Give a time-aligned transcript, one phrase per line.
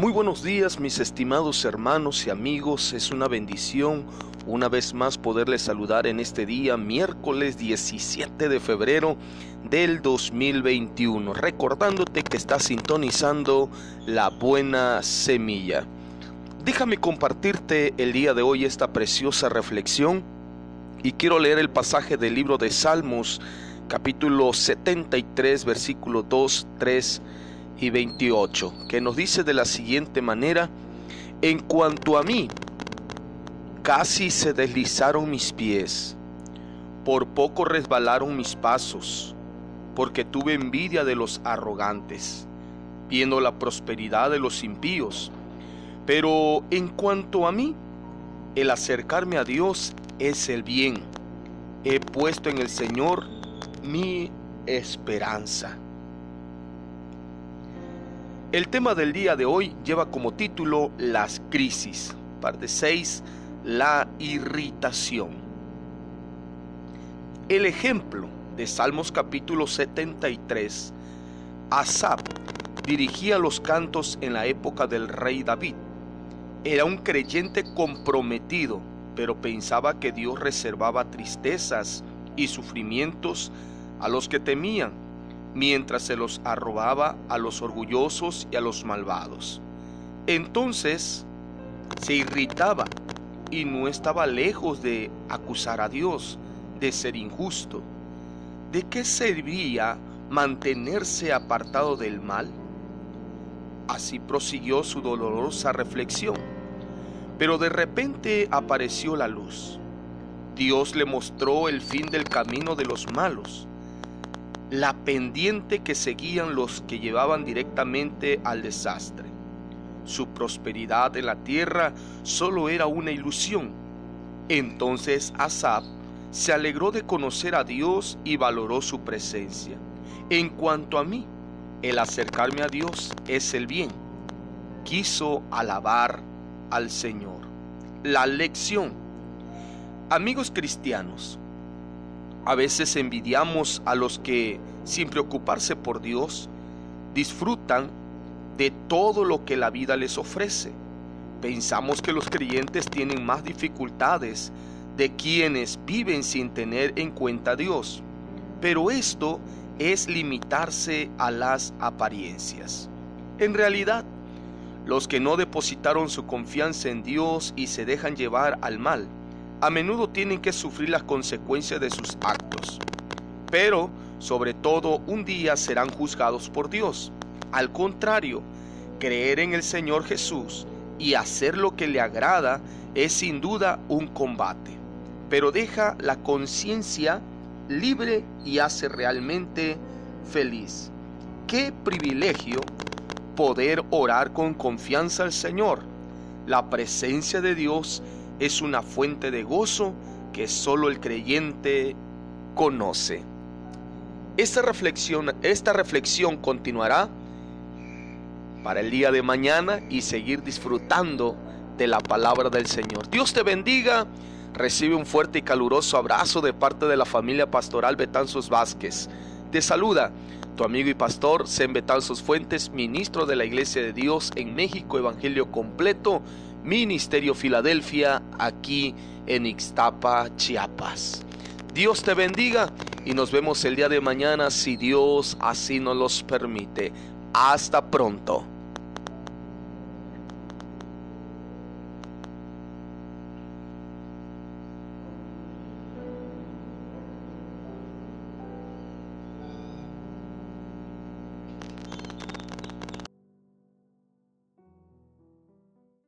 [0.00, 4.06] Muy buenos días mis estimados hermanos y amigos, es una bendición
[4.46, 9.18] una vez más poderles saludar en este día, miércoles 17 de febrero
[9.68, 13.68] del 2021, recordándote que estás sintonizando
[14.06, 15.84] la buena semilla.
[16.64, 20.22] Déjame compartirte el día de hoy esta preciosa reflexión
[21.02, 23.38] y quiero leer el pasaje del libro de Salmos,
[23.86, 27.20] capítulo 73, versículo 2, 3
[27.80, 30.68] y 28, que nos dice de la siguiente manera,
[31.42, 32.48] en cuanto a mí,
[33.82, 36.16] casi se deslizaron mis pies,
[37.04, 39.34] por poco resbalaron mis pasos,
[39.96, 42.46] porque tuve envidia de los arrogantes,
[43.08, 45.32] viendo la prosperidad de los impíos.
[46.04, 47.74] Pero en cuanto a mí,
[48.54, 51.02] el acercarme a Dios es el bien.
[51.84, 53.24] He puesto en el Señor
[53.82, 54.30] mi
[54.66, 55.78] esperanza.
[58.52, 62.16] El tema del día de hoy lleva como título Las crisis.
[62.40, 63.22] Parte 6,
[63.64, 65.28] la irritación.
[67.48, 70.92] El ejemplo de Salmos capítulo 73.
[71.70, 72.22] Asap
[72.84, 75.76] dirigía los cantos en la época del rey David.
[76.64, 78.80] Era un creyente comprometido,
[79.14, 82.02] pero pensaba que Dios reservaba tristezas
[82.34, 83.52] y sufrimientos
[84.00, 84.90] a los que temían
[85.54, 89.60] mientras se los arrobaba a los orgullosos y a los malvados.
[90.26, 91.24] Entonces
[92.00, 92.84] se irritaba
[93.50, 96.38] y no estaba lejos de acusar a Dios
[96.78, 97.82] de ser injusto.
[98.70, 99.96] ¿De qué servía
[100.30, 102.48] mantenerse apartado del mal?
[103.88, 106.36] Así prosiguió su dolorosa reflexión.
[107.38, 109.80] Pero de repente apareció la luz.
[110.54, 113.66] Dios le mostró el fin del camino de los malos
[114.70, 119.28] la pendiente que seguían los que llevaban directamente al desastre.
[120.04, 123.70] Su prosperidad en la tierra solo era una ilusión.
[124.48, 125.84] Entonces Asap
[126.30, 129.76] se alegró de conocer a Dios y valoró su presencia.
[130.30, 131.26] En cuanto a mí,
[131.82, 133.90] el acercarme a Dios es el bien.
[134.84, 136.20] Quiso alabar
[136.70, 137.40] al Señor.
[138.04, 138.92] La lección.
[140.10, 141.38] Amigos cristianos,
[142.44, 146.48] a veces envidiamos a los que, sin preocuparse por Dios,
[147.14, 147.90] disfrutan
[148.56, 150.72] de todo lo que la vida les ofrece.
[151.40, 154.52] Pensamos que los creyentes tienen más dificultades
[154.96, 158.02] de quienes viven sin tener en cuenta a Dios.
[158.60, 159.40] Pero esto
[159.78, 162.90] es limitarse a las apariencias.
[163.38, 164.04] En realidad,
[164.84, 169.06] los que no depositaron su confianza en Dios y se dejan llevar al mal,
[169.60, 172.78] a menudo tienen que sufrir las consecuencias de sus actos,
[173.50, 177.12] pero sobre todo un día serán juzgados por Dios.
[177.52, 178.42] Al contrario,
[178.98, 180.66] creer en el Señor Jesús
[180.98, 182.60] y hacer lo que le agrada
[182.94, 184.70] es sin duda un combate,
[185.28, 187.20] pero deja la conciencia
[187.68, 189.76] libre y hace realmente
[190.30, 190.90] feliz.
[191.46, 192.60] Qué privilegio
[193.36, 195.80] poder orar con confianza al Señor.
[196.46, 198.02] La presencia de Dios
[198.40, 199.92] es una fuente de gozo
[200.32, 201.94] que solo el creyente
[202.54, 203.22] conoce.
[204.36, 207.08] Esta reflexión, esta reflexión continuará
[208.64, 211.36] para el día de mañana y seguir disfrutando
[211.76, 213.08] de la palabra del Señor.
[213.10, 214.06] Dios te bendiga.
[214.52, 219.08] Recibe un fuerte y caluroso abrazo de parte de la familia pastoral Betanzos Vázquez.
[219.52, 220.10] Te saluda
[220.56, 224.98] tu amigo y pastor Sen Betanzos Fuentes, ministro de la Iglesia de Dios en México,
[224.98, 226.20] Evangelio completo
[226.64, 228.94] Ministerio Filadelfia, aquí
[229.26, 231.22] en Ixtapa, Chiapas.
[231.72, 232.70] Dios te bendiga
[233.04, 236.92] y nos vemos el día de mañana si Dios así nos los permite.
[237.32, 238.44] Hasta pronto.